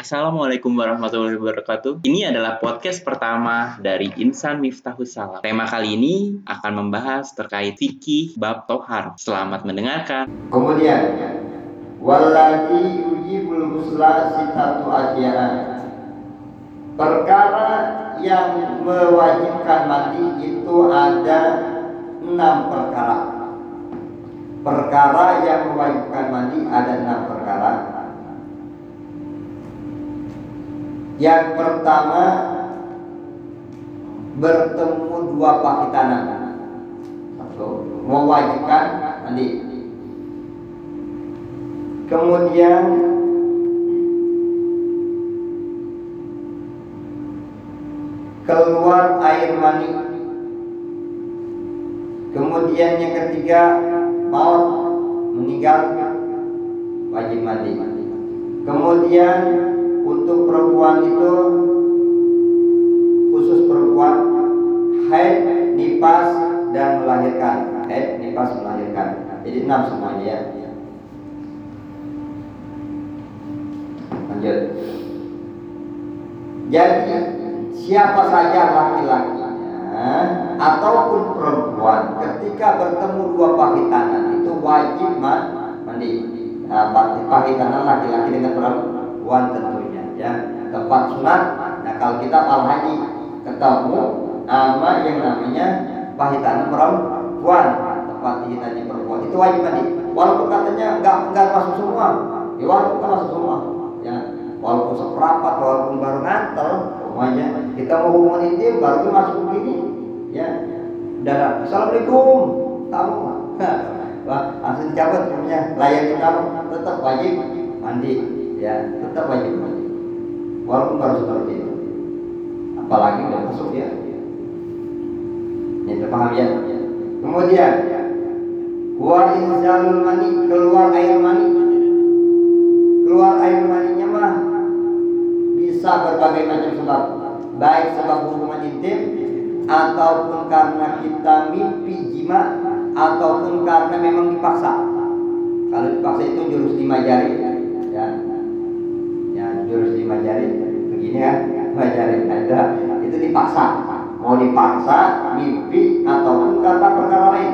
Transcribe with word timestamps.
Assalamualaikum 0.00 0.72
warahmatullahi 0.80 1.36
wabarakatuh. 1.36 2.00
Ini 2.08 2.32
adalah 2.32 2.56
podcast 2.56 3.04
pertama 3.04 3.76
dari 3.84 4.08
Insan 4.16 4.64
Miftahus 4.64 5.12
Salam. 5.12 5.44
Tema 5.44 5.68
kali 5.68 5.92
ini 5.92 6.40
akan 6.48 6.72
membahas 6.72 7.36
terkait 7.36 7.76
fikih 7.76 8.32
bab 8.40 8.64
tohar. 8.64 9.12
Selamat 9.20 9.68
mendengarkan. 9.68 10.24
Kemudian 10.48 11.20
Walladhi 12.00 12.96
yujibul 12.96 13.76
ghusla 13.76 14.40
sitatu 14.40 14.88
asya'a 14.88 15.48
Perkara 16.96 17.68
yang 18.24 18.80
mewajibkan 18.80 19.80
mandi 19.84 20.48
itu 20.48 20.76
ada 20.88 21.40
enam 22.24 22.56
perkara 22.72 23.18
Perkara 24.64 25.44
yang 25.44 25.76
mewajibkan 25.76 26.24
mandi 26.32 26.58
ada 26.72 26.92
enam 27.04 27.20
perkara 27.28 27.99
Yang 31.20 31.44
pertama 31.60 32.24
Bertemu 34.40 35.36
dua 35.36 35.50
pakitanan 35.60 36.22
Satu 37.36 37.84
Mewajibkan 38.08 38.84
mandi 39.28 39.70
Kemudian 42.10 42.84
keluar 48.50 49.22
air 49.22 49.54
mani. 49.54 49.88
Kemudian 52.34 52.92
yang 52.98 53.14
ketiga 53.14 53.62
maut 54.26 54.90
meninggal 55.38 55.94
wajib 57.14 57.40
mandi. 57.46 57.78
Kemudian 58.66 59.69
untuk 60.04 60.38
perempuan 60.48 60.96
itu 61.04 61.34
khusus 63.30 63.60
perempuan 63.68 64.14
haid, 65.10 65.74
nipas 65.74 66.28
dan 66.70 67.02
melahirkan. 67.02 67.86
Haid, 67.90 68.22
nipas, 68.22 68.54
melahirkan. 68.60 69.08
Jadi 69.42 69.58
enam 69.66 69.80
semuanya 69.88 70.24
ya. 70.26 70.70
Lanjut. 74.30 74.58
Jadi 76.70 77.14
siapa 77.74 78.22
saja 78.30 78.60
laki-lakinya 78.70 79.50
ataupun 80.60 81.34
perempuan 81.34 82.14
ketika 82.22 82.78
bertemu 82.78 83.22
dua 83.34 83.48
pakitanan 83.58 84.38
itu 84.38 84.52
wajib 84.62 85.18
mandi. 85.18 86.12
Nah, 86.70 86.94
pakitanan 87.26 87.82
laki-laki 87.82 88.38
dengan 88.38 88.54
perempuan 88.54 89.50
tentunya 89.50 89.79
ya 90.20 90.32
sunat. 91.16 91.42
Nah 91.80 91.94
kalau 91.96 92.20
kita 92.20 92.38
al 92.44 92.62
haji 92.68 92.94
ketemu 93.40 94.00
nama 94.44 94.88
yang 95.00 95.18
namanya 95.24 95.66
pakitanan 96.20 96.68
perempuan. 96.68 97.66
Tempat 98.10 98.34
haji 98.52 98.80
perempuan 98.84 99.20
itu 99.24 99.36
wajib 99.40 99.60
mandi. 99.64 99.82
Walaupun 100.12 100.52
katanya 100.52 101.00
enggak 101.00 101.16
enggak 101.32 101.46
masuk 101.56 101.74
semua, 101.80 102.06
ya 102.60 102.64
walaupun 102.68 102.98
masuk 103.00 103.28
semua. 103.32 103.56
Ya 104.04 104.14
walaupun 104.60 104.94
seperapat 105.00 105.54
walaupun 105.56 105.94
baru 106.04 106.18
ngantel 106.20 106.70
semuanya 107.00 107.46
kita 107.80 107.94
mau 107.96 108.12
hubungan 108.12 108.44
intim 108.52 108.74
baru 108.76 109.08
masuk 109.08 109.40
begini. 109.48 109.74
Ya 110.36 110.48
dan 111.24 111.64
assalamualaikum. 111.64 112.40
Tamu. 112.92 113.16
Wah 114.28 114.52
langsung 114.60 114.92
cabut 114.92 115.32
punya 115.32 115.72
layani 115.80 116.20
tamu 116.20 116.42
tetap 116.68 116.96
wajib 117.00 117.40
mandi. 117.80 118.14
Ya 118.60 118.84
tetap 119.00 119.24
wajib 119.32 119.56
mandi 119.56 119.79
walaupun 120.70 121.02
baru 121.02 121.16
seperti 121.18 121.52
itu 121.58 121.72
apalagi 122.78 123.20
udah 123.26 123.40
masuk 123.50 123.74
ya 123.74 123.90
ini 125.90 126.06
paham 126.06 126.30
ya? 126.38 126.46
Kemudian 127.20 127.72
wa 129.00 129.20
inzalul 129.34 130.00
mani 130.06 130.28
keluar 130.46 130.88
air 130.94 131.18
mani. 131.18 131.46
Keluar 133.10 133.42
air 133.42 133.66
maninya 133.66 134.06
mah 134.06 134.34
bisa 135.58 135.90
berbagai 136.06 136.46
macam 136.46 136.72
sebab. 136.78 137.02
Baik 137.58 137.86
sebab 137.98 138.18
hubungan 138.30 138.62
intim 138.70 138.98
ataupun 139.66 140.46
karena 140.46 141.02
kita 141.02 141.34
mimpi 141.52 141.96
jima 142.14 142.56
ataupun 142.94 143.66
karena 143.66 143.96
memang 143.98 144.38
dipaksa. 144.38 144.86
Kalau 145.70 145.88
dipaksa 145.90 146.22
itu 146.22 146.40
jurus 146.54 146.74
lima 146.78 147.02
jari 147.02 147.34
ya. 147.90 148.06
Ya 149.34 149.46
jurus 149.66 149.98
lima 149.98 150.22
jari 150.22 150.69
begini 151.00 151.24
ya 151.24 151.32
lima 151.48 151.84
jari 151.96 152.28
ada 152.28 152.76
itu 153.00 153.16
dipaksa. 153.16 153.64
Mau 154.20 154.36
dipaksa 154.36 155.32
mimpi 155.40 156.04
ataupun 156.04 156.60
karena 156.60 156.88
perkara 156.92 157.26
lain. 157.32 157.52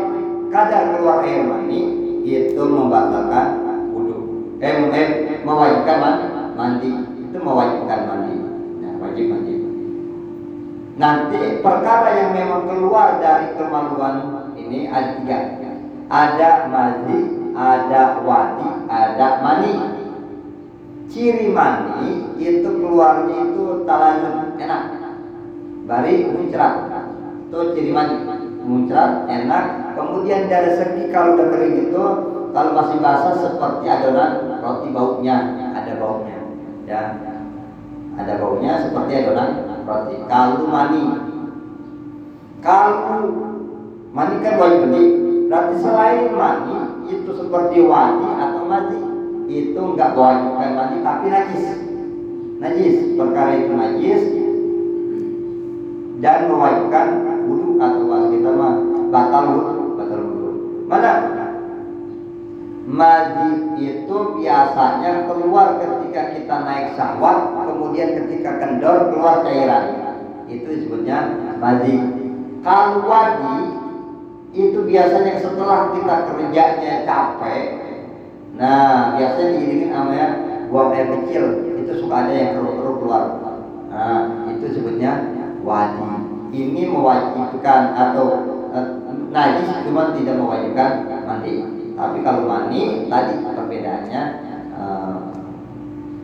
Kadar 0.51 0.99
keluar 0.99 1.23
air 1.23 1.47
mani 1.47 1.81
itu 2.27 2.59
membatalkan 2.59 3.62
eh, 4.59 4.75
eh 4.91 5.07
mewajibkan 5.47 5.99
mandi. 6.59 6.91
Itu 7.31 7.39
mewajibkan 7.39 8.01
mandi. 8.11 8.34
Nah, 8.83 8.93
wajib 8.99 9.25
mandi. 9.31 9.55
Nanti 10.99 11.63
perkara 11.63 12.09
yang 12.19 12.31
memang 12.34 12.67
keluar 12.67 13.23
dari 13.23 13.55
kemaluan 13.55 14.51
ini 14.59 14.91
ada 14.91 15.23
tiga. 15.23 15.39
Ada 16.11 16.51
mandi 16.67 17.19
ada 17.55 18.23
wadi 18.27 18.69
ada 18.91 19.28
mani 19.43 19.73
ciri 21.27 21.51
mani 21.51 22.39
itu 22.39 22.71
keluarnya 22.79 23.51
itu 23.51 23.83
talanjut 23.83 24.55
enak. 24.63 24.83
Bari 25.91 26.31
muncrat. 26.31 26.75
Itu 27.51 27.75
ciri 27.75 27.91
mani 27.91 28.15
muncrat 28.63 29.27
enak. 29.27 29.99
Kemudian 29.99 30.47
dari 30.47 30.79
segi 30.79 31.11
kalau 31.11 31.35
udah 31.35 31.47
kering 31.51 31.91
itu 31.91 32.05
kalau 32.55 32.71
masih 32.79 33.03
basah 33.03 33.35
seperti 33.43 33.85
adonan 33.91 34.63
roti 34.63 34.89
baunya 34.95 35.37
ada 35.75 35.99
baunya 35.99 36.39
ya. 36.87 37.03
Ada 38.15 38.39
baunya 38.39 38.87
seperti 38.87 39.13
adonan 39.19 39.83
roti. 39.83 40.15
Kaldu 40.31 40.65
mani. 40.71 41.03
Kaldu 42.63 43.27
mani 44.15 44.35
kan 44.47 44.55
wajib 44.63 44.95
berarti 45.51 45.75
selain 45.83 46.31
mani 46.39 46.79
itu 47.11 47.31
seperti 47.35 47.83
wadi 47.83 48.31
atau 48.39 48.63
mati 48.67 49.06
itu 49.47 49.79
enggak 49.79 50.15
mewajibkan 50.19 50.71
mani 50.75 50.97
tapi 51.07 51.27
najis. 51.31 51.67
Najis. 52.59 52.97
Perkara 53.15 53.53
itu 53.55 53.73
najis. 53.75 54.23
Dan 56.19 56.39
mewajibkan 56.51 57.07
wudhu 57.47 57.79
atau 57.79 58.03
bahasa 58.09 58.29
kita 58.33 58.51
mah 58.51 58.75
batal 59.15 59.45
wudhu 59.55 59.83
batal 59.95 60.21
wudhu. 60.23 60.51
Mana? 60.91 61.12
Madi 62.87 63.51
itu 63.83 64.17
biasanya 64.39 65.27
keluar 65.27 65.83
ketika 65.83 66.39
kita 66.39 66.57
naik 66.63 66.95
sawat, 66.95 67.67
kemudian 67.67 68.15
ketika 68.15 68.63
kendor 68.63 69.11
keluar 69.11 69.43
cairan. 69.43 70.07
Itu 70.47 70.67
disebutnya 70.71 71.34
madi. 71.59 71.99
Kalau 72.63 73.03
wadi 73.07 73.59
itu 74.55 74.78
biasanya 74.87 75.43
setelah 75.43 75.93
kita 75.99 76.17
kerjanya 76.31 77.03
capek, 77.05 77.86
nah 78.56 79.17
biasanya 79.21 79.50
diiringin 79.61 79.91
namanya 79.93 80.27
buang 80.72 80.93
air 80.93 81.09
kecil. 81.21 81.44
Itu 81.84 81.93
suka 82.03 82.27
ada 82.27 82.33
yang 82.33 82.50
keruh-keruh 82.59 82.97
keluar. 82.99 83.25
Nah 83.93 84.50
itu 84.50 84.65
disebutnya 84.72 85.12
wadi. 85.62 86.03
Ini 86.56 86.83
mewajibkan 86.89 87.93
atau 87.93 88.27
eh, 88.72 88.87
najis 89.31 89.69
cuma 89.84 90.16
tidak 90.16 90.41
mewajibkan 90.41 91.05
mandi. 91.27 91.77
Tapi 91.97 92.19
kalau 92.21 92.45
mani 92.45 93.09
tadi 93.09 93.41
perbedaannya 93.41 94.22
uh, 94.77 95.16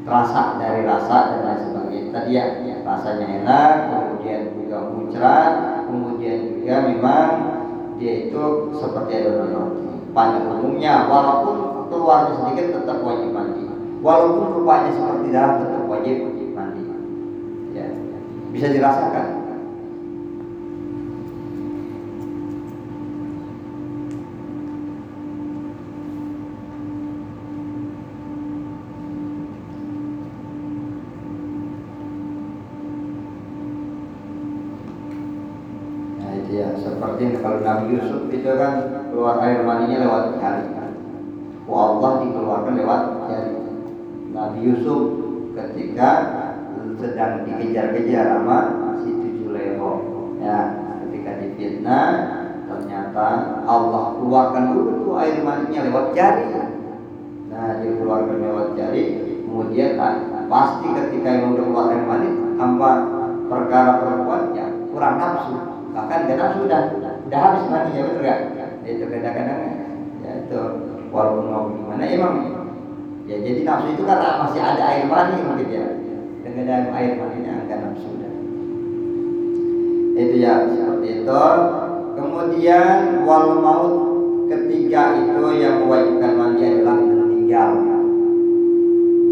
rasa 0.05 0.61
dari 0.61 0.85
rasa 0.85 1.17
dan 1.33 1.41
lain 1.49 1.61
sebagainya. 1.65 2.11
Tadi 2.13 2.31
ya, 2.37 2.45
ya 2.61 2.77
rasanya 2.85 3.27
enak, 3.41 3.73
kemudian 3.89 4.41
juga 4.53 4.77
muncrat, 4.93 5.53
kemudian 5.89 6.39
juga 6.61 6.75
memang 6.85 7.29
dia 7.97 8.29
itu 8.29 8.43
seperti 8.77 9.13
adonan. 9.25 9.81
Pada 10.13 10.45
umumnya 10.45 11.09
walaupun 11.09 11.72
keluarnya 12.03 12.35
sedikit 12.35 12.67
tetap 12.83 12.99
wajib 13.07 13.31
mandi. 13.31 13.63
Walaupun 14.03 14.59
rupanya 14.59 14.91
seperti 14.91 15.31
darah 15.31 15.63
tetap 15.63 15.87
wajib 15.87 16.27
mandi. 16.51 16.83
Ya, 17.79 17.87
bisa 18.51 18.67
dirasakan. 18.75 19.43
ya 36.53 36.69
seperti 36.77 37.41
kalau 37.41 37.65
Nabi 37.65 37.97
Yusuf 37.97 38.29
itu 38.29 38.45
kan 38.61 39.09
keluar 39.09 39.41
air 39.41 39.65
maninya 39.65 40.05
lewat 40.05 40.37
kan. 40.37 40.72
Allah 41.73 42.11
dikeluarkan 42.25 42.75
lewat 42.77 43.03
jari. 43.29 43.57
Nabi 44.33 44.59
Yusuf 44.65 45.01
ketika 45.53 46.11
sedang 46.97 47.45
dikejar-kejar 47.45 48.25
sama 48.41 48.59
si 49.03 49.11
tujuh 49.13 49.53
leho 49.53 49.91
ya 50.41 50.59
ketika 51.05 51.31
difitnah 51.43 52.09
ternyata 52.69 53.27
Allah 53.69 54.17
keluarkan 54.17 54.65
dulu 54.73 54.91
tuh 55.05 55.15
air 55.21 55.41
maninya 55.45 55.81
lewat 55.89 56.07
jari. 56.17 56.47
Nah 57.53 57.81
dikeluarkan 57.81 58.39
lewat 58.41 58.69
jari 58.79 59.03
kemudian 59.45 60.01
pasti 60.49 60.87
ketika 60.89 61.29
yang 61.29 61.53
udah 61.53 61.65
keluar 61.69 61.87
air 61.93 62.05
mani 62.09 62.29
tanpa 62.57 62.91
perkara 63.53 64.01
perempuan 64.01 64.57
ya 64.57 64.67
kurang 64.89 65.21
nafsu. 65.21 65.57
Bahkan 65.93 66.19
gak 66.25 66.39
nafsu 66.41 66.61
udah 66.65 66.81
udah 67.29 67.41
habis 67.41 67.65
maninya 67.69 68.03
betul 68.09 68.23
gak 68.25 68.39
itu 68.89 69.05
kadang-kadang 69.07 69.61
ya 70.25 70.31
itu 70.43 70.61
walaupun 71.13 71.47
mau 71.53 71.65
gimana 71.69 72.05
emang 72.09 72.37
ya 73.29 73.37
jadi 73.39 73.61
nafsu 73.63 73.95
itu 73.95 74.03
karena 74.03 74.43
masih 74.43 74.61
ada 74.65 74.83
air 74.83 75.05
mani 75.07 75.37
mungkin 75.45 75.69
ya. 75.69 75.87
Dengan 76.43 76.67
ada 76.67 76.91
air 76.99 77.13
maninya 77.21 77.53
enggak 77.63 77.79
nafsu 77.85 78.09
itu 80.13 80.35
ya 80.45 80.69
seperti 80.69 81.25
itu. 81.25 81.45
Kemudian 82.13 83.25
wal 83.25 83.63
maut 83.65 83.95
ketiga 84.53 85.17
itu 85.17 85.45
yang 85.57 85.87
mewajibkan 85.87 86.33
mandi 86.37 86.63
adalah 86.69 86.97
meninggal. 87.01 87.71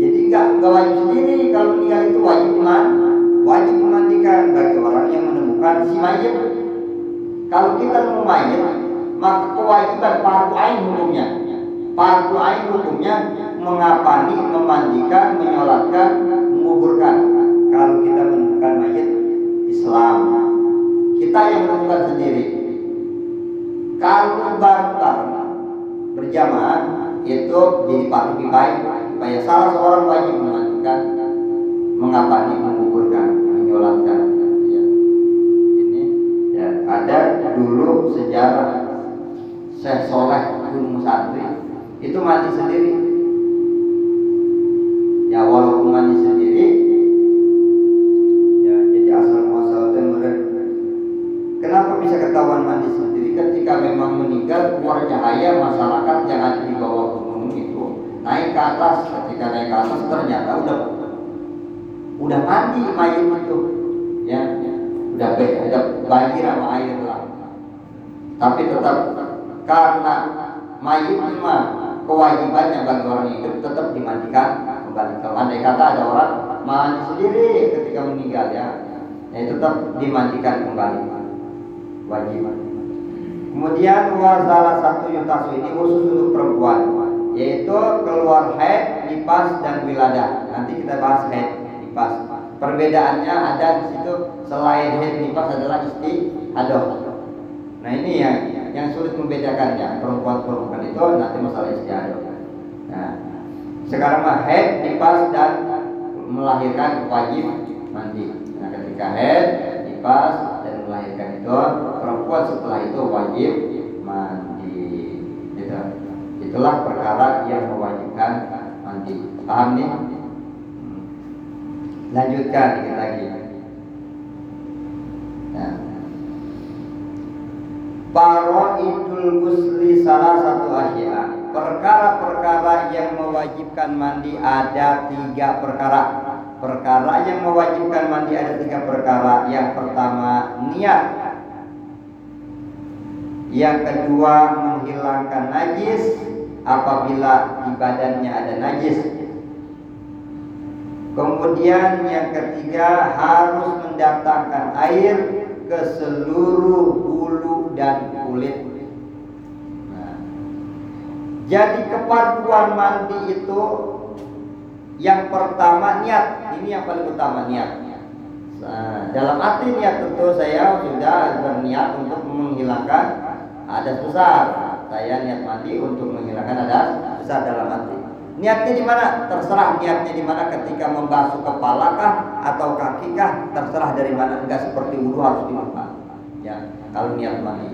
Jadi 0.01 0.19
enggak 0.29 0.45
enggak 0.57 0.73
wajib 0.73 0.97
sendiri. 1.05 1.53
Kalau 1.53 1.69
meninggal 1.77 2.01
itu 2.09 2.21
wajib 2.25 2.55
mandi 2.57 3.11
wajib 3.45 3.77
memandikan 3.81 4.53
bagi 4.53 4.79
orang 4.79 5.07
yang 5.11 5.25
menemukan 5.33 5.77
si 5.89 5.97
mayat 5.97 6.37
kalau 7.51 7.81
kita 7.81 7.99
nemu 8.05 8.23
mayat 8.23 8.63
maka 9.21 9.47
kewajiban 9.57 10.15
fardu 10.23 10.55
ain 10.57 10.77
hukumnya 10.87 11.27
fardu 11.95 12.37
ain 12.39 12.63
hukumnya 12.71 13.15
mengapani, 13.61 14.37
memandikan, 14.39 15.37
menyolatkan, 15.37 16.11
menguburkan. 16.55 17.17
Kalau 17.71 18.03
kita 18.03 18.23
menemukan 18.27 18.73
mayat 18.83 19.09
Islam, 19.71 20.17
kita 21.23 21.41
yang 21.55 21.63
menemukan 21.69 22.03
sendiri. 22.15 22.45
Kalau 24.01 24.57
bareng 24.57 24.97
berjamaah 26.17 26.81
itu 27.29 27.61
jadi 27.87 28.05
fardu 28.09 28.33
kifayah. 28.41 28.99
Supaya 29.13 29.39
salah 29.45 29.69
seorang 29.77 30.05
wajib 30.09 30.35
memandikan, 30.41 31.01
mengapani, 32.01 32.55
menguburkan, 32.57 33.29
menyolatkan. 33.37 34.21
Ya. 34.73 34.83
Ini 35.85 36.03
ya, 36.57 36.69
ada 36.89 37.19
dulu 37.53 38.17
sejarah 38.17 38.69
Syekh 39.77 40.09
Soleh 40.09 40.65
Gunung 40.73 41.05
Santri 41.05 41.60
itu 42.01 42.19
mati 42.21 42.51
sendiri. 42.57 42.93
Ya 45.31 45.47
walaupun 45.47 45.95
mandi 45.95 46.27
sendiri 46.27 46.67
ya 48.67 48.77
jadi 48.83 49.11
asal 49.15 49.47
muasal 49.47 49.95
temuran 49.95 50.37
kenapa 51.63 52.03
bisa 52.03 52.19
ketahuan 52.19 52.67
mandi 52.67 52.91
sendiri? 52.99 53.39
Ketika 53.39 53.79
memang 53.79 54.19
meninggal 54.27 54.81
keluar 54.81 55.07
cahaya 55.07 55.55
masyarakat 55.55 56.17
yang 56.27 56.41
ada 56.43 56.61
di 56.67 56.75
bawah 56.75 57.15
gunung 57.15 57.55
itu 57.55 57.85
naik 58.27 58.51
ke 58.57 58.61
atas. 58.61 59.07
Ketika 59.07 59.55
naik 59.55 59.71
ke 59.71 59.77
atas 59.77 60.01
ternyata 60.11 60.51
udah 60.67 60.79
udah 62.19 62.41
mandi 62.43 62.81
mayat 62.91 63.23
itu. 63.23 63.59
Ya 64.27 64.41
udah 65.15 65.29
udah 65.39 65.83
banjir 66.11 66.43
sama 66.43 66.67
air 66.75 66.97
lah. 67.07 67.23
Tapi 68.41 68.67
tetap 68.67 68.97
karena 69.63 70.15
mayat 70.83 71.23
mah 71.39 71.80
kewajibannya 72.05 72.89
bagi 72.89 73.07
orang 73.09 73.29
hidup 73.35 73.55
tetap 73.65 73.87
dimandikan 73.97 74.49
kembali. 74.89 75.15
Kalau 75.23 75.37
andai 75.37 75.61
kata 75.65 75.85
ada 75.95 76.03
orang 76.07 76.33
mandi 76.65 77.01
sendiri 77.09 77.73
ketika 77.73 78.01
meninggal 78.07 78.47
ya, 78.53 78.67
ya 79.33 79.41
tetap 79.49 79.75
dimandikan 79.99 80.57
kembali. 80.69 81.01
Wajib. 82.11 82.43
Kemudian 83.51 84.15
salah 84.47 84.77
satu 84.79 85.11
yutasu 85.11 85.59
ini 85.59 85.71
khusus 85.75 86.07
untuk 86.07 86.29
perempuan, 86.39 86.81
yaitu 87.35 87.75
keluar 88.07 88.55
haid, 88.59 89.11
nipas 89.11 89.59
dan 89.63 89.83
wiladah. 89.87 90.47
Nanti 90.55 90.83
kita 90.83 91.03
bahas 91.03 91.27
haid, 91.31 91.59
nipas. 91.83 92.27
Perbedaannya 92.61 93.35
ada 93.35 93.69
di 93.83 93.85
situ 93.95 94.15
selain 94.47 95.03
haid 95.03 95.15
nipas 95.23 95.51
adalah 95.55 95.83
istihadah. 95.87 96.83
Nah 97.81 97.91
ini 97.97 98.13
yang 98.21 98.37
yang 98.71 98.95
sulit 98.95 99.19
membedakannya 99.19 99.99
perempuan-perempuan 99.99 100.83
itu 100.87 101.03
nanti 101.19 101.39
masalah 101.43 101.71
istiadah. 101.75 102.21
Nah, 102.91 103.11
sekarang 103.91 104.21
mah 104.23 104.39
head, 104.47 104.87
nipas 104.87 105.35
dan 105.35 105.53
melahirkan 106.31 107.11
wajib 107.11 107.45
mandi. 107.91 108.25
Nah, 108.63 108.69
ketika 108.71 109.07
head, 109.15 109.47
nipas 109.91 110.63
dan 110.63 110.87
melahirkan 110.87 111.43
itu 111.43 111.57
perempuan 111.99 112.43
setelah 112.47 112.79
itu 112.87 113.01
wajib 113.11 113.53
mandi. 114.07 114.87
Gitu. 115.59 115.79
Itulah 116.51 116.87
perkara 116.87 117.51
yang 117.51 117.75
mewajibkan 117.75 118.33
mandi. 118.87 119.15
Paham 119.47 119.69
nih? 119.75 119.87
Hmm. 119.91 121.03
Lanjutkan 122.15 122.67
dikit 122.79 122.95
lagi. 122.95 123.27
Nah. 125.51 125.90
Idul 128.11 129.45
gusli 129.45 130.03
salah 130.03 130.43
satu 130.43 130.67
asya 130.75 131.41
perkara-perkara 131.51 132.95
yang 132.95 133.19
mewajibkan 133.19 133.91
mandi 133.95 134.39
ada 134.39 135.11
tiga 135.11 135.59
perkara. 135.63 136.03
Perkara 136.61 137.25
yang 137.25 137.41
mewajibkan 137.47 138.05
mandi 138.13 138.35
ada 138.37 138.61
tiga 138.61 138.85
perkara. 138.87 139.49
Yang 139.51 139.69
pertama 139.77 140.61
niat. 140.71 141.05
Yang 143.51 143.79
kedua 143.83 144.35
menghilangkan 144.55 145.45
najis 145.51 146.15
apabila 146.63 147.67
di 147.67 147.71
badannya 147.75 148.31
ada 148.31 148.55
najis. 148.63 148.99
Kemudian 151.11 152.07
yang 152.07 152.31
ketiga 152.31 153.19
harus 153.19 153.83
mendatangkan 153.83 154.79
air 154.79 155.17
ke 155.67 155.79
seluruh 155.99 157.20
dan 157.79 158.11
kulit 158.27 158.71
jadi 161.51 161.83
kepaduan 161.91 162.79
mandi 162.79 163.19
itu 163.35 163.63
yang 165.03 165.35
pertama 165.35 166.07
niat. 166.07 166.55
Ini 166.63 166.79
yang 166.79 166.85
paling 166.87 167.11
utama 167.11 167.51
niat. 167.51 167.91
Nah, 168.63 169.11
dalam 169.11 169.43
arti 169.43 169.75
niat 169.75 169.99
tentu 169.99 170.31
saya 170.39 170.79
sudah 170.79 171.43
berniat 171.43 171.99
untuk 171.99 172.23
menghilangkan 172.23 173.05
ada 173.67 173.93
besar. 173.99 174.43
Saya 174.95 175.27
niat 175.27 175.43
mandi 175.43 175.75
untuk 175.83 176.15
menghilangkan 176.15 176.71
ada 176.71 176.79
besar 177.19 177.43
dalam 177.43 177.67
arti. 177.67 177.99
Niatnya 178.39 178.73
di 178.73 178.85
mana? 178.87 179.27
Terserah 179.27 179.83
niatnya 179.83 180.13
di 180.15 180.23
mana 180.23 180.55
ketika 180.55 180.87
membasuh 180.87 181.43
kepala 181.43 181.99
kah 181.99 182.15
atau 182.47 182.79
kaki 182.79 183.19
kah? 183.19 183.51
Terserah 183.51 183.99
dari 183.99 184.15
mana. 184.15 184.47
Enggak 184.47 184.71
seperti 184.71 185.03
wudhu 185.03 185.19
harus 185.19 185.51
dilupa. 185.51 186.00
Ya, 186.41 186.73
kalau 186.97 187.21
niat 187.21 187.45
mandi. 187.45 187.69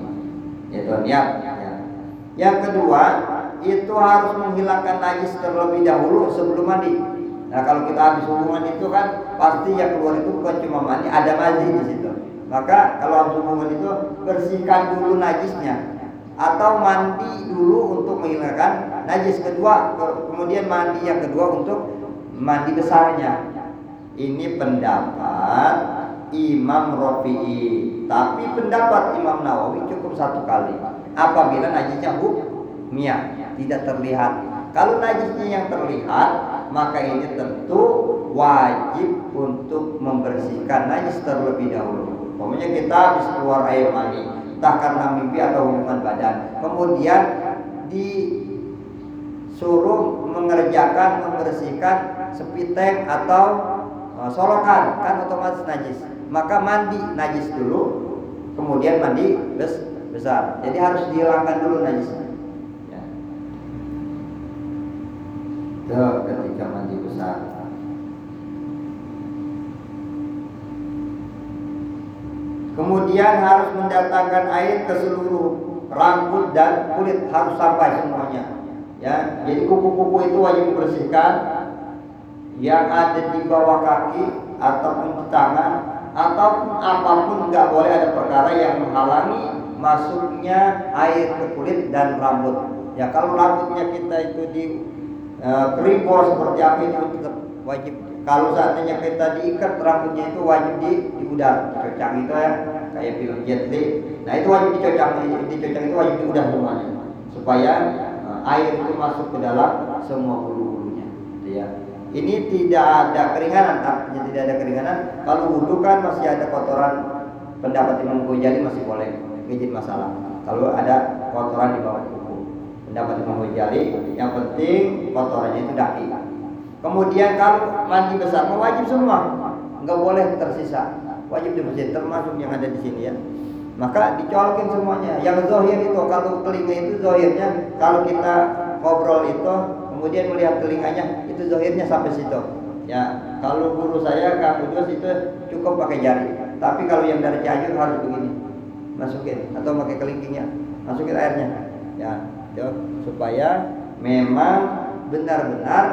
Itu 0.75 0.93
niat. 1.07 1.27
Ya. 1.43 1.73
Yang 2.37 2.57
kedua, 2.69 3.03
itu 3.65 3.95
harus 3.97 4.35
menghilangkan 4.37 5.01
najis 5.01 5.33
terlebih 5.41 5.87
dahulu 5.87 6.29
sebelum 6.35 6.67
mandi. 6.67 6.95
Nah 7.47 7.63
kalau 7.63 7.87
kita 7.87 8.01
habis 8.03 8.27
hubungan 8.27 8.67
itu 8.75 8.87
kan 8.91 9.07
pasti 9.39 9.71
yang 9.79 9.97
keluar 9.97 10.19
itu 10.19 10.31
bukan 10.35 10.57
cuma 10.67 10.81
mandi, 10.83 11.07
ada 11.09 11.33
mandi 11.39 11.65
di 11.79 11.83
situ. 11.95 12.11
Maka 12.51 12.99
kalau 12.99 13.15
habis 13.23 13.35
hubungan 13.41 13.71
itu 13.71 13.91
bersihkan 14.27 14.99
dulu 14.99 15.17
najisnya 15.23 15.97
atau 16.37 16.85
mandi 16.85 17.49
dulu 17.49 18.03
untuk 18.03 18.21
menghilangkan 18.21 18.93
najis 19.09 19.41
kedua 19.41 19.97
kemudian 20.29 20.69
mandi 20.69 21.01
yang 21.09 21.25
kedua 21.25 21.65
untuk 21.65 21.97
mandi 22.37 22.77
besarnya 22.77 23.57
ini 24.21 24.61
pendapat 24.61 25.77
Imam 26.37 27.01
Rafi'i 27.01 27.96
tapi 28.07 28.43
pendapat 28.55 29.19
Imam 29.19 29.43
Nawawi 29.43 29.83
cukup 29.91 30.15
satu 30.15 30.47
kali 30.47 30.79
apabila 31.19 31.67
najisnya 31.71 32.15
mia 32.91 33.17
tidak 33.59 33.87
terlihat. 33.89 34.33
Kalau 34.77 35.01
najisnya 35.01 35.47
yang 35.49 35.73
terlihat, 35.73 36.31
maka 36.69 37.01
ini 37.01 37.33
tentu 37.35 37.83
wajib 38.37 39.33
untuk 39.33 39.97
membersihkan 39.97 40.93
najis 40.93 41.25
terlebih 41.25 41.73
dahulu. 41.73 42.37
Pokoknya 42.37 42.69
kita 42.69 42.93
habis 42.93 43.25
keluar 43.33 43.65
air 43.73 43.89
mani, 43.89 44.29
entah 44.29 44.77
karena 44.77 45.17
mimpi 45.17 45.41
atau 45.41 45.73
hubungan 45.73 46.05
badan. 46.05 46.61
Kemudian 46.61 47.23
disuruh 47.89 49.01
mengerjakan 50.29 51.25
membersihkan 51.25 51.97
sepiteng 52.37 53.09
atau 53.09 53.45
uh, 54.21 54.29
solokan, 54.29 55.01
kan 55.01 55.25
otomatis 55.25 55.65
najis 55.65 56.05
maka 56.27 56.59
mandi 56.59 56.99
najis 57.15 57.47
dulu 57.55 58.07
kemudian 58.59 58.99
mandi 58.99 59.37
besar. 60.11 60.65
Jadi 60.65 60.77
harus 60.81 61.03
dihilangkan 61.13 61.57
dulu 61.63 61.77
najisnya 61.85 62.27
ya. 62.91 63.03
Tuh, 65.87 66.15
ketika 66.25 66.65
mandi 66.67 66.95
besar. 67.05 67.37
Kemudian 72.77 73.35
harus 73.41 73.73
mendatangkan 73.73 74.45
air 74.53 74.85
ke 74.85 74.95
seluruh 75.01 75.81
rambut 75.89 76.53
dan 76.53 76.93
kulit. 76.93 77.25
Harus 77.33 77.57
sampai 77.57 78.05
semuanya. 78.05 78.45
Ya. 79.01 79.41
Jadi 79.49 79.65
kuku-kuku 79.65 80.33
itu 80.33 80.39
wajib 80.41 80.67
bersihkan. 80.77 81.35
yang 82.57 82.89
ada 82.89 83.37
di 83.37 83.45
bawah 83.53 83.85
kaki 83.85 84.33
atau 84.57 85.05
di 85.05 85.29
tangan 85.29 85.96
ataupun 86.17 86.81
apa 86.81 87.11
pun 87.29 87.39
nggak 87.53 87.67
boleh 87.69 87.93
ada 87.93 88.09
perkara 88.17 88.51
yang 88.57 88.81
menghalangi 88.89 89.53
masuknya 89.77 90.89
air 90.97 91.37
ke 91.37 91.45
kulit 91.53 91.93
dan 91.93 92.17
rambut. 92.17 92.57
Ya 92.97 93.13
kalau 93.13 93.37
rambutnya 93.37 93.93
kita 93.93 94.17
itu 94.33 94.43
di 94.57 94.65
uh, 95.45 95.77
seperti 96.33 96.59
apa 96.65 96.81
itu 96.89 97.29
wajib. 97.69 97.95
Kalau 98.27 98.59
saatnya 98.59 98.99
kita 98.99 99.39
diikat 99.39 99.79
rambutnya 99.79 100.33
itu 100.33 100.41
wajib 100.43 100.75
di 100.83 100.91
di 101.15 101.25
udara, 101.29 101.71
dicocok 101.77 102.11
itu 102.27 102.33
ya 102.35 102.53
kayak 102.97 103.15
film 103.21 103.39
jet 103.45 103.63
Nah 104.27 104.33
itu 104.41 104.49
wajib 104.49 104.71
dicocok, 104.81 105.09
dicocok 105.53 105.83
itu 105.85 105.95
wajib 105.95 106.17
di 106.17 106.27
udara 106.33 106.49
semuanya 106.49 106.87
supaya 107.37 107.73
uh, 108.25 108.41
air 108.57 108.73
itu 108.81 108.93
masuk 108.97 109.29
ke 109.31 109.39
dalam 109.45 110.01
semua 110.09 110.41
bulu-bulunya. 110.41 111.07
Gitu 111.45 111.61
ya. 111.61 111.86
Ini 112.15 112.35
tidak 112.53 112.87
ada 112.87 113.23
keringanan, 113.35 113.77
artinya 113.83 114.21
tidak 114.31 114.41
ada 114.47 114.55
keringanan. 114.63 114.97
Kalau 115.27 115.45
wudhu 115.59 115.83
kan 115.83 116.07
masih 116.07 116.27
ada 116.27 116.47
kotoran 116.49 116.95
pendapat 117.59 118.05
Imam 118.07 118.31
Ghazali 118.31 118.63
masih 118.63 118.83
boleh 118.87 119.11
jadi 119.51 119.67
masalah. 119.71 120.11
Kalau 120.47 120.71
ada 120.71 120.97
kotoran 121.35 121.75
di 121.75 121.81
bawah 121.83 122.03
kuku, 122.07 122.37
pendapat 122.91 123.15
Imam 123.27 123.43
Ghazali, 123.43 123.83
yang 124.15 124.31
penting 124.33 125.11
kotorannya 125.11 125.61
itu 125.67 125.73
daki. 125.75 126.05
Kemudian 126.85 127.31
kalau 127.35 127.91
mandi 127.91 128.15
besar 128.23 128.47
wajib 128.55 128.85
semua, 128.87 129.19
nggak 129.83 129.99
boleh 129.99 130.25
tersisa, 130.39 130.95
wajib 131.27 131.59
dibersihin 131.59 131.91
termasuk 131.91 132.39
yang 132.39 132.55
ada 132.55 132.71
di 132.71 132.79
sini 132.79 133.11
ya. 133.11 133.15
Maka 133.77 134.17
dicolokin 134.17 134.73
semuanya. 134.73 135.21
Yang 135.21 135.53
zohir 135.53 135.79
itu 135.85 136.01
kalau 136.09 136.41
telinga 136.41 136.75
itu 136.81 136.93
zohirnya 137.05 137.77
kalau 137.77 138.09
kita 138.09 138.35
ngobrol 138.81 139.29
itu 139.29 139.55
kemudian 140.07 140.31
melihat 140.31 140.63
telinganya 140.63 141.27
itu 141.27 141.51
zohirnya 141.51 141.83
sampai 141.91 142.15
situ. 142.15 142.41
Ya, 142.87 143.19
kalau 143.43 143.75
guru 143.75 143.99
saya 144.07 144.39
Kak 144.39 144.63
Kudus 144.63 144.87
itu 144.95 145.11
cukup 145.51 145.83
pakai 145.83 145.99
jari. 145.99 146.31
Tapi 146.63 146.87
kalau 146.87 147.11
yang 147.11 147.19
dari 147.19 147.43
Cianjur 147.43 147.75
harus 147.75 147.99
begini. 148.07 148.31
Masukin 148.95 149.51
atau 149.59 149.75
pakai 149.83 149.99
kelingkingnya 149.99 150.47
masukin 150.87 151.19
airnya. 151.19 151.49
Ya 151.99 152.23
yuk, 152.55 153.03
supaya 153.03 153.67
memang 153.99 154.87
benar-benar 155.11 155.85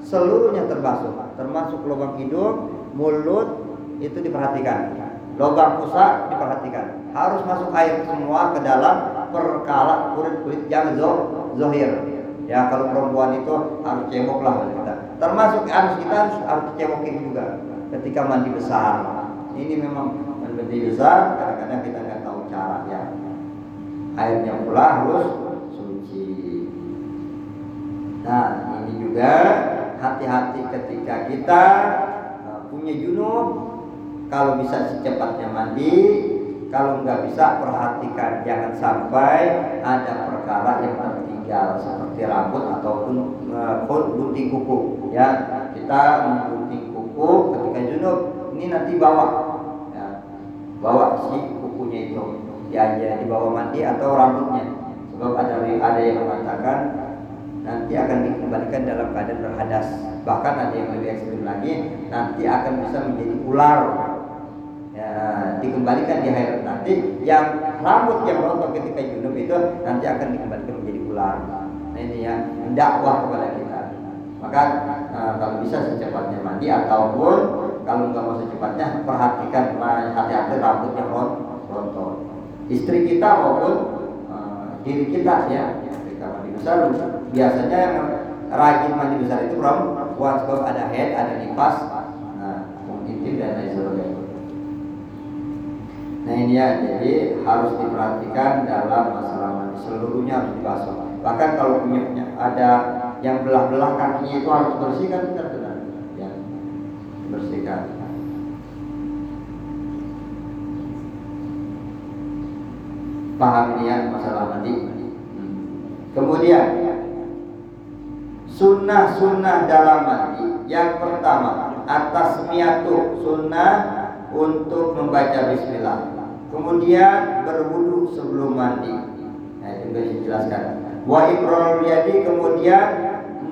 seluruhnya 0.00 0.64
terbasuh 0.64 1.12
termasuk 1.36 1.84
lubang 1.84 2.16
hidung 2.16 2.72
mulut 2.96 3.68
itu 4.00 4.16
diperhatikan. 4.16 4.96
Lubang 5.36 5.84
pusat 5.84 6.32
diperhatikan. 6.32 7.12
Harus 7.12 7.44
masuk 7.44 7.68
air 7.76 8.00
semua 8.08 8.56
ke 8.56 8.64
dalam 8.64 9.28
perkala 9.28 10.16
kulit 10.16 10.40
kulit 10.40 10.62
yang 10.72 10.96
zohir 11.60 12.21
ya 12.50 12.68
kalau 12.68 12.90
perempuan 12.90 13.38
itu 13.38 13.54
harus 13.86 14.04
cebok 14.10 14.40
lah 14.42 14.66
kita 14.66 14.94
termasuk 15.22 15.62
harus 15.70 15.94
kita 16.02 16.14
harus 16.18 16.36
harus 16.42 16.66
cebokin 16.74 17.30
juga. 17.30 17.62
Ketika 17.94 18.26
mandi 18.26 18.50
besar. 18.50 18.94
Ini 19.54 19.84
memang 19.84 20.18
mandi 20.42 20.78
besar 20.90 21.38
kadang-kadang 21.38 21.80
kita 21.86 22.00
caranya. 22.50 23.00
Airnya 24.18 24.52
pula 24.66 24.84
harus 24.98 25.28
suci. 25.72 26.26
Nah 28.26 28.76
ini 28.82 28.92
juga 28.98 29.32
hati-hati 30.02 30.60
ketika 30.68 31.14
kita 31.30 31.64
uh, 32.44 32.60
punya 32.66 32.92
junub. 32.98 33.70
Kalau 34.26 34.58
bisa 34.58 34.90
secepatnya 34.90 35.48
mandi. 35.54 35.94
Kalau 36.72 37.04
nggak 37.04 37.28
bisa 37.28 37.60
perhatikan 37.60 38.48
jangan 38.48 38.72
sampai 38.80 39.60
ada 39.84 40.24
perkara 40.24 40.80
yang 40.80 40.96
tertinggal 41.52 41.68
seperti 41.84 42.20
rambut 42.24 42.64
ataupun 42.80 43.14
uh, 43.52 43.84
gunting 43.84 44.48
kuku 44.48 44.76
ya. 45.12 45.28
Kita 45.76 46.00
menggunting 46.24 46.96
kuku 46.96 47.28
ketika 47.52 47.80
junub 47.92 48.18
ini 48.56 48.64
nanti 48.72 48.92
bawa 48.96 49.26
ya, 49.92 50.06
bawa 50.80 51.28
si 51.28 51.36
kukunya 51.60 52.00
itu 52.08 52.24
ya, 52.72 52.96
ya 52.96 53.20
dibawa 53.20 53.52
mandi 53.52 53.84
atau 53.84 54.16
rambutnya. 54.16 54.64
Sebab 55.12 55.32
ada 55.36 55.54
ada 55.60 56.00
yang 56.00 56.24
mengatakan 56.24 56.78
nanti 57.62 57.92
akan 57.94 58.18
dikembalikan 58.26 58.82
dalam 58.88 59.08
keadaan 59.12 59.44
berhadas. 59.44 59.86
Bahkan 60.24 60.54
ada 60.56 60.74
yang 60.74 60.88
lebih 60.96 61.08
ekstrim 61.12 61.42
lagi 61.44 61.72
nanti 62.08 62.42
akan 62.48 62.72
bisa 62.86 62.98
menjadi 63.04 63.34
ular 63.44 63.78
ya, 64.96 65.10
dikembalikan 65.60 66.24
di 66.24 66.28
akhirat 66.32 66.60
nanti 66.64 66.92
yang 67.22 67.46
rambut 67.82 68.18
yang 68.24 68.38
rontok 68.40 68.70
ketika 68.78 69.00
junub 69.10 69.34
itu 69.34 69.56
nanti 69.82 70.04
akan 70.06 70.28
dikembalikan 70.38 70.74
menjadi 70.80 71.00
ular. 71.10 71.36
Nah 71.92 72.00
ini 72.00 72.24
ya 72.24 72.34
dakwah 72.72 73.26
kepada 73.26 73.46
kita. 73.58 73.80
Maka 74.42 74.60
nah, 75.12 75.32
kalau 75.38 75.62
bisa 75.62 75.76
secepatnya 75.86 76.38
mandi 76.42 76.66
ataupun 76.70 77.36
kalau 77.82 78.10
nggak 78.10 78.24
mau 78.24 78.38
secepatnya 78.38 78.86
perhatikan 79.02 79.64
hati-hati 80.14 80.54
rambut 80.62 80.90
yang 80.94 81.08
rontok. 81.10 82.12
Istri 82.70 82.98
kita 83.10 83.28
maupun 83.42 83.74
uh, 84.30 84.78
diri 84.86 85.10
kita 85.10 85.50
ya 85.50 85.82
ketika 85.82 86.26
mandi 86.38 86.48
besar. 86.54 86.88
Biasanya 87.32 87.76
yang 87.76 87.96
rajin 88.52 88.92
mandi 88.94 89.16
besar 89.24 89.48
itu 89.48 89.56
perempuan 89.56 90.44
sebab 90.44 90.60
ada 90.68 90.92
head 90.92 91.16
ada 91.16 91.40
nifas 91.40 91.76
nah 92.36 92.68
intim 93.08 93.40
dan 93.40 93.56
lain 93.56 93.70
sebagainya 93.72 94.11
nah 96.22 96.34
ini 96.38 96.54
ya 96.54 96.68
jadi 96.78 97.42
harus 97.42 97.72
diperhatikan 97.82 98.52
dalam 98.62 99.04
masalah 99.18 99.50
mandi 99.58 99.76
seluruhnya 99.82 100.34
harus 100.38 100.52
dibasuh 100.58 100.94
bahkan 101.22 101.50
kalau 101.58 101.82
punya, 101.86 102.02
ada 102.38 102.70
yang 103.22 103.42
belah-belah 103.46 103.98
kakinya 103.98 104.36
itu 104.42 104.50
harus 104.50 104.72
bersihkan 104.78 105.34
benar-benar 105.34 105.76
ya 106.18 106.30
bersihkan 107.30 108.02
paham 113.42 113.66
ini 113.74 113.90
ya 113.90 113.96
masalah 114.06 114.54
mandi. 114.54 114.72
Kemudian 116.14 116.66
sunnah-sunnah 118.46 119.66
dalam 119.66 120.00
mandi. 120.06 120.46
Yang 120.70 121.02
pertama 121.02 121.82
atas 121.84 122.46
miatu 122.46 123.18
sunnah 123.26 123.74
untuk 124.30 124.94
membaca 124.94 125.50
Bismillah. 125.50 126.11
Kemudian 126.52 127.48
berwudu 127.48 128.12
sebelum 128.12 128.52
mandi. 128.52 128.92
Nah 129.64 129.70
itu 129.80 129.86
bisa 129.96 130.12
dijelaskan. 130.20 130.62
Wa 131.08 131.32
ibrol 131.32 131.82
yadi 131.88 132.28
kemudian 132.28 132.88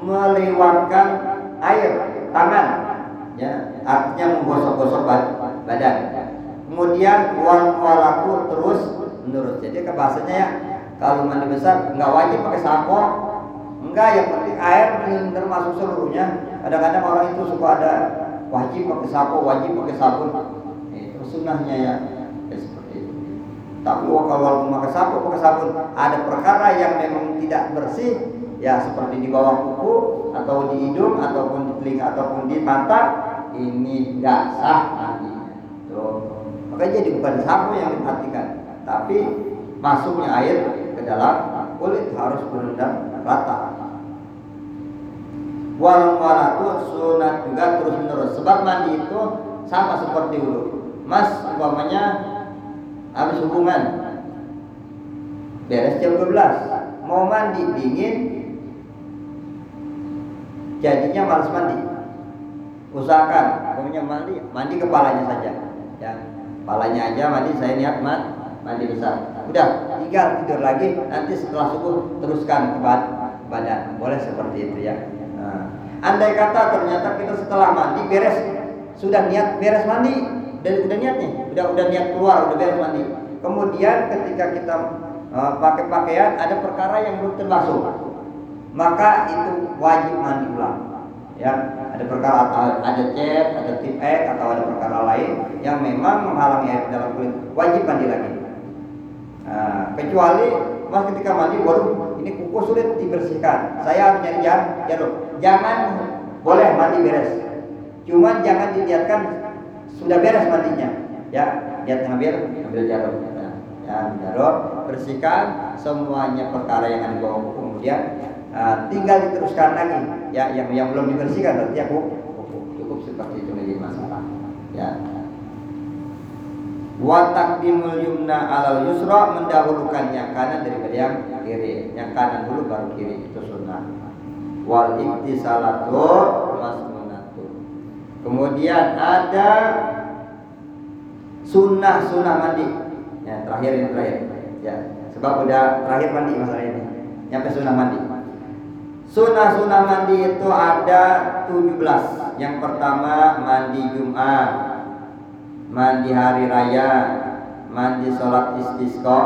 melewatkan 0.04 1.09
air 1.64 1.92
tangan, 2.30 2.66
ya 3.40 3.73
artinya 3.83 4.26
menggosok-gosok 4.38 5.02
badan. 5.64 5.97
Kemudian 6.71 7.40
wal 7.42 7.80
walaku 7.83 8.52
terus 8.52 8.80
menurut 9.26 9.59
jadi 9.59 9.83
ke 9.83 9.92
bahasanya 9.97 10.35
ya 10.35 10.49
kalau 11.00 11.25
mandi 11.26 11.49
besar 11.50 11.97
nggak 11.97 12.12
wajib 12.12 12.38
pakai 12.45 12.62
sampo 12.62 13.00
enggak 13.80 14.09
yang 14.14 14.28
penting 14.37 14.59
air 14.61 14.88
termasuk 15.33 15.73
seluruhnya 15.80 16.25
kadang-kadang 16.62 17.04
orang 17.04 17.26
itu 17.33 17.42
suka 17.49 17.66
ada 17.80 17.92
wajib 18.52 18.83
pakai 18.87 19.09
sampo 19.09 19.37
wajib 19.40 19.73
pakai 19.83 19.97
sabun 19.97 20.28
itu 20.92 21.21
sunnahnya 21.25 21.76
ya, 21.80 21.95
tapi 23.81 24.05
kalau 24.13 24.69
pakai 24.69 24.91
sampo 24.93 25.17
pakai 25.29 25.41
sabun 25.41 25.69
ada 25.97 26.19
perkara 26.29 26.67
yang 26.77 26.93
memang 27.01 27.41
tidak 27.41 27.73
bersih 27.73 28.13
ya 28.61 28.81
seperti 28.85 29.25
di 29.25 29.29
bawah 29.33 29.57
kuku 29.65 29.95
atau 30.37 30.57
di 30.69 30.77
hidung 30.89 31.17
ataupun 31.17 31.61
di 31.65 31.73
telinga 31.81 32.05
ataupun 32.13 32.41
di 32.47 32.57
mata 32.61 33.01
ini 33.57 34.21
nggak 34.21 34.43
sah 34.61 35.17
tuh 35.89 36.29
makanya 36.71 37.01
jadi 37.01 37.11
bukan 37.17 37.35
sampo 37.43 37.73
yang 37.77 37.97
diperhatikan 37.97 38.47
tapi 38.85 39.17
masuknya 39.81 40.29
air 40.45 40.57
ke 40.93 41.03
dalam 41.09 41.37
kulit 41.81 42.13
harus 42.13 42.45
berendam 42.53 43.11
rata. 43.25 43.59
Wal 45.81 46.21
itu 46.21 46.69
sunat 46.93 47.49
juga 47.49 47.65
terus 47.81 47.97
menerus. 47.97 48.31
Sebab 48.37 48.57
mandi 48.69 49.01
itu 49.01 49.21
sama 49.65 49.97
seperti 50.05 50.37
wudhu. 50.45 51.01
Mas 51.09 51.41
umpamanya 51.43 52.30
habis 53.14 53.38
hubungan 53.43 53.83
beres 55.67 55.99
jam 56.02 56.19
12 56.19 57.07
mau 57.07 57.26
mandi 57.26 57.62
dingin 57.79 58.17
jadinya 60.83 61.23
malas 61.26 61.50
mandi 61.50 61.76
usahakan 62.90 63.47
pokoknya 63.79 64.02
mandi 64.02 64.35
mandi 64.50 64.75
kepalanya 64.79 65.25
saja 65.26 65.50
ya 66.02 66.12
kepalanya 66.62 67.00
aja 67.14 67.23
mandi 67.31 67.50
saya 67.59 67.75
niat 67.79 67.97
mandi 68.02 68.40
mandi 68.61 68.85
besar. 68.93 69.17
Udah, 69.49 69.99
tinggal 70.00 70.45
tidur 70.45 70.61
lagi. 70.61 70.95
Nanti 71.09 71.33
setelah 71.37 71.73
subuh 71.75 72.21
teruskan 72.21 72.76
ke 72.76 72.79
badan. 73.50 73.81
Boleh 73.97 74.21
seperti 74.21 74.71
itu 74.71 74.79
ya. 74.85 74.95
Nah, 75.40 75.73
andai 76.05 76.37
kata 76.37 76.76
ternyata 76.76 77.09
kita 77.19 77.35
setelah 77.40 77.73
mandi 77.73 78.02
beres 78.07 78.37
sudah 79.00 79.33
niat 79.33 79.59
beres 79.59 79.88
mandi, 79.88 80.12
udah 80.61 80.73
udah 80.85 80.97
niat 81.00 81.17
nih 81.17 81.31
udah 81.57 81.64
udah 81.73 81.85
niat 81.88 82.07
keluar 82.12 82.38
udah 82.52 82.57
beres 82.61 82.76
mandi. 82.76 83.02
Kemudian 83.40 83.97
ketika 84.12 84.45
kita 84.52 84.75
uh, 85.33 85.52
pakai 85.57 85.88
pakaian 85.88 86.37
ada 86.37 86.61
perkara 86.61 86.97
yang 87.00 87.25
belum 87.25 87.35
terbasuh 87.40 87.81
maka 88.76 89.26
itu 89.33 89.52
wajib 89.81 90.17
mandi 90.21 90.47
ulang. 90.55 90.79
Ya 91.40 91.57
ada 91.97 92.05
perkara 92.05 92.52
ada 92.85 93.02
cat 93.17 93.47
ada 93.57 93.73
tip 93.81 93.97
atau 94.05 94.47
ada 94.52 94.62
perkara 94.69 94.99
lain 95.09 95.31
yang 95.64 95.81
memang 95.81 96.29
menghalangi 96.29 96.69
air 96.69 96.85
dalam 96.93 97.17
kulit. 97.17 97.33
Wajib 97.57 97.83
mandi 97.88 98.07
lagi. 98.12 98.31
Nah, 99.49 99.97
kecuali 99.97 100.47
mas 100.93 101.02
ketika 101.11 101.33
mandi 101.33 101.57
waduh 101.64 102.21
ini 102.21 102.37
kuku 102.37 102.59
sulit 102.69 102.87
dibersihkan. 103.00 103.81
Saya 103.88 104.00
harus 104.12 104.21
nyari 104.21 104.45
jarum 104.93 105.12
jangan 105.40 106.05
boleh 106.45 106.69
mandi 106.76 106.99
beres. 107.00 107.31
Cuman 108.05 108.45
jangan 108.45 108.76
dilihatkan 108.76 109.39
sudah 109.99 110.18
beres 110.23 110.47
mandinya. 110.47 110.88
Ya 111.30 111.44
lihat 111.87 112.06
ngambil 112.06 112.35
ambil 112.70 112.82
jarum. 112.87 113.14
Ya 113.87 113.99
jarum 114.23 114.54
bersihkan 114.87 115.75
semuanya 115.78 116.50
perkara 116.54 116.87
yang 116.87 117.02
ada 117.06 117.16
bawah 117.18 117.54
kemudian 117.54 118.00
uh, 118.54 118.87
tinggal 118.90 119.18
diteruskan 119.26 119.75
lagi. 119.75 119.99
Ya 120.30 120.54
yang 120.54 120.70
yang 120.70 120.87
belum 120.94 121.11
dibersihkan 121.14 121.59
berarti 121.59 121.78
aku 121.87 121.99
cukup, 122.78 122.99
seperti 123.06 123.47
itu 123.47 123.50
menjadi 123.54 123.82
masalah 123.82 124.23
ya. 124.75 124.88
Wa 127.00 127.32
taqdimul 127.32 127.97
yumna 128.04 128.37
alal 128.44 128.92
yusra 128.92 129.40
mendahulukan 129.40 130.12
yang 130.12 130.37
kanan 130.37 130.68
daripada 130.68 130.94
yang 130.94 131.14
kiri. 131.42 131.97
Yang 131.97 132.11
kanan 132.12 132.40
dulu 132.47 132.68
baru 132.68 132.92
kiri 132.94 133.25
itu 133.25 133.40
sunnah. 133.49 133.88
Wal 134.68 135.00
ibtisalatu 135.00 136.04
masnunatu 136.61 136.89
kemudian 138.21 138.97
ada 138.97 139.50
sunnah 141.45 142.07
sunnah 142.09 142.37
mandi. 142.39 142.67
Ya 143.27 143.45
terakhir 143.45 143.73
yang 143.77 143.91
terakhir. 143.93 144.19
Ya 144.61 144.75
sebab 145.17 145.45
udah 145.45 145.85
terakhir 145.89 146.09
mandi 146.15 146.33
masalah 146.39 146.65
ini. 146.65 146.83
Nyampe 147.33 147.49
sunnah 147.53 147.75
mandi. 147.75 147.99
Sunnah 149.11 149.49
sunnah 149.59 149.83
mandi 149.85 150.17
itu 150.23 150.49
ada 150.49 151.03
17 151.50 152.39
yang 152.39 152.62
pertama 152.62 153.43
mandi 153.43 153.83
Jumat 153.91 154.50
mandi 155.71 156.11
hari 156.15 156.47
raya 156.47 156.91
mandi 157.71 158.11
sholat 158.15 158.59
istisqa 158.59 159.21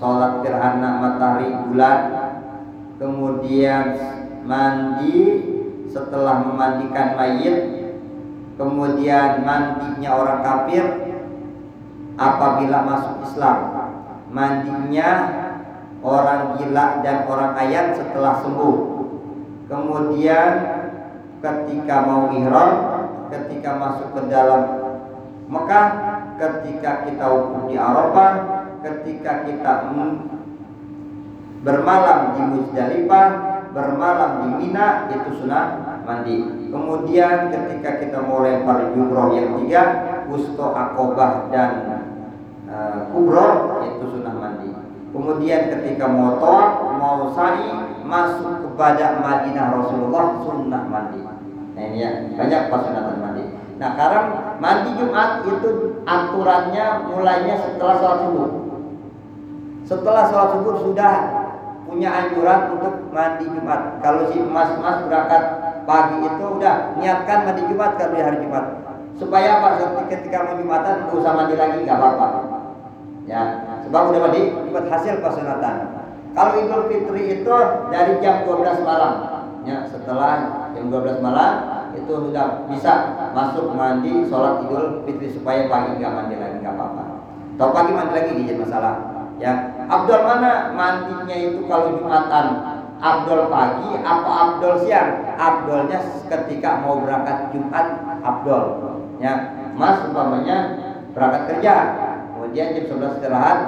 sholat 0.00 0.42
gerhana 0.42 0.98
matahari 0.98 1.52
bulan. 1.66 2.00
Kemudian 3.00 3.96
mandi 4.44 5.16
setelah 5.88 6.44
memandikan 6.44 7.16
mayit 7.16 7.79
kemudian 8.60 9.40
mandinya 9.40 10.10
orang 10.20 10.40
kafir 10.44 10.84
apabila 12.20 12.84
masuk 12.84 13.24
Islam 13.24 13.58
mandinya 14.28 15.10
orang 16.00 16.56
gila 16.56 17.04
dan 17.04 17.28
orang 17.28 17.52
ayat 17.56 17.96
setelah 17.96 18.40
sembuh. 18.40 18.76
Kemudian 19.70 20.50
ketika 21.40 21.96
mau 22.04 22.28
ihram 22.34 22.72
ketika 23.30 23.70
masuk 23.78 24.08
ke 24.12 24.20
dalam 24.28 24.62
Mekah 25.50 25.88
ketika 26.38 27.06
kita 27.06 27.24
wukuf 27.26 27.70
di 27.70 27.76
Arafah 27.78 28.32
ketika 28.82 29.46
kita 29.46 29.72
bermalam 31.62 32.20
di 32.34 32.42
Muzdalifah 32.44 33.28
bermalam 33.70 34.30
di 34.42 34.48
Mina 34.58 35.10
itu 35.10 35.30
sunnah 35.42 35.89
mandi. 36.10 36.34
Kemudian 36.70 37.54
ketika 37.54 37.90
kita 38.02 38.18
mau 38.26 38.42
lempar 38.42 38.90
jumroh 38.90 39.30
yang 39.30 39.62
tiga 39.62 39.82
Wusto 40.26 40.74
Akobah 40.74 41.46
dan 41.54 42.02
uh, 42.66 43.06
Kubro 43.14 43.78
itu 43.86 44.04
sunnah 44.10 44.34
mandi. 44.34 44.74
Kemudian 45.10 45.70
ketika 45.70 46.10
mau 46.10 46.38
mau 46.98 47.30
sa'i 47.34 47.70
masuk 48.02 48.66
kepada 48.66 49.22
Madinah 49.22 49.66
Rasulullah 49.78 50.42
sunnah 50.42 50.82
mandi. 50.90 51.22
Nah 51.74 51.82
ini 51.86 52.02
ya 52.02 52.10
banyak 52.34 52.62
pasunatan 52.70 53.18
mandi. 53.22 53.44
Nah 53.78 53.88
sekarang 53.94 54.26
mandi 54.58 54.90
Jumat 54.98 55.46
itu 55.46 55.70
aturannya 56.06 56.86
mulainya 57.06 57.54
setelah 57.58 57.94
sholat 58.02 58.18
subuh. 58.26 58.48
Setelah 59.86 60.24
sholat 60.30 60.48
subuh 60.58 60.74
sudah 60.82 61.14
punya 61.90 62.10
anjuran 62.14 62.78
untuk 62.78 63.10
mandi 63.10 63.50
Jumat. 63.50 63.98
Kalau 63.98 64.30
si 64.30 64.38
emas-emas 64.38 65.02
berangkat 65.10 65.69
pagi 65.90 66.22
itu 66.22 66.44
udah 66.46 66.94
niatkan 67.02 67.38
mandi 67.50 67.62
Jumat 67.66 67.98
kalau 67.98 68.14
di 68.14 68.22
hari 68.22 68.38
Jumat. 68.46 68.64
Supaya 69.18 69.58
apa 69.58 69.68
ketika 70.06 70.46
mau 70.46 70.54
Jumatan 70.54 71.10
nggak 71.10 71.18
usah 71.18 71.32
mandi 71.34 71.54
lagi 71.58 71.82
nggak 71.82 71.98
apa-apa. 71.98 72.26
Ya 73.26 73.42
sebab 73.82 74.14
udah 74.14 74.20
mandi 74.22 74.54
buat 74.70 74.86
hasil 74.86 75.18
pasunatan 75.18 75.74
kalau 76.30 76.62
Idul 76.62 76.86
Fitri 76.86 77.42
itu 77.42 77.56
dari 77.90 78.22
jam 78.22 78.46
12 78.46 78.86
malam. 78.86 79.14
Ya 79.66 79.82
setelah 79.90 80.70
jam 80.72 80.86
12 80.88 81.18
malam 81.18 81.52
itu 81.90 82.06
sudah 82.06 82.70
bisa 82.70 82.92
masuk 83.34 83.74
mandi 83.74 84.30
sholat 84.30 84.62
Idul 84.62 85.02
Fitri 85.02 85.26
supaya 85.34 85.66
pagi 85.66 85.98
nggak 85.98 86.12
mandi 86.14 86.38
lagi 86.38 86.56
nggak 86.62 86.74
apa-apa. 86.78 87.02
Atau 87.58 87.68
pagi 87.74 87.92
mandi 87.92 88.12
lagi 88.14 88.30
jadi 88.46 88.62
masalah. 88.62 88.94
Ya 89.42 89.74
Abdul 89.90 90.22
mana 90.22 90.70
mandinya 90.70 91.34
itu 91.34 91.66
kalau 91.66 91.98
Jumatan 91.98 92.69
Abdul 93.00 93.48
pagi 93.48 93.90
apa 94.04 94.30
Abdul 94.30 94.84
siang? 94.84 95.24
Abdulnya 95.40 95.98
ketika 96.28 96.84
mau 96.84 97.00
berangkat 97.00 97.48
Jumat 97.50 97.86
Abdul. 98.20 98.64
Ya 99.24 99.56
Mas 99.72 100.04
umpamanya 100.04 100.76
berangkat 101.16 101.42
kerja. 101.56 101.74
Kemudian 102.36 102.76
jam 102.76 102.84
11 103.00 103.16
istirahat 103.16 103.58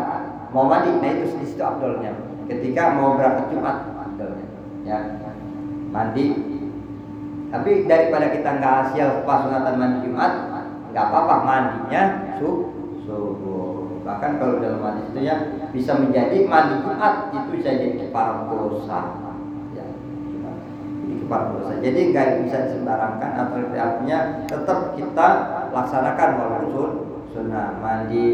mau 0.52 0.68
mandi. 0.68 0.92
Nah 1.00 1.10
itu 1.16 1.32
di 1.40 1.46
situ 1.48 1.64
Abdulnya. 1.64 2.12
Ketika 2.44 2.92
mau 2.92 3.16
berangkat 3.16 3.48
Jumat 3.48 3.76
Abdulnya. 4.04 4.46
Ya 4.84 4.98
mandi. 5.88 6.26
Tapi 7.52 7.84
daripada 7.88 8.32
kita 8.32 8.48
nggak 8.60 8.74
hasil 8.84 9.24
pas 9.24 9.48
sunatan 9.48 9.74
mandi 9.80 9.98
Jumat 10.04 10.32
nggak 10.92 11.08
apa-apa 11.08 11.34
mandinya 11.48 12.02
subuh 13.02 14.02
bahkan 14.02 14.38
kalau 14.38 14.58
dalam 14.58 14.82
hadis 14.82 15.06
itu 15.14 15.20
ya 15.22 15.36
bisa 15.70 15.94
menjadi 15.98 16.46
mandi 16.46 16.82
Jumat 16.82 17.14
itu 17.30 17.52
jadi 17.62 17.86
keparat 17.98 18.50
dosa. 18.50 19.00
Ya 19.74 19.86
jadi 21.06 21.14
keparat 21.26 21.48
dosa. 21.54 21.72
Jadi 21.78 22.00
nggak 22.10 22.28
bisa 22.46 22.56
disembarangkan 22.68 23.30
atau 23.38 23.58
artinya 23.74 24.18
tetap 24.46 24.78
kita 24.98 25.28
laksanakan 25.70 26.30
walaupun 26.38 26.90
sunnah 27.30 27.78
mandi. 27.78 28.30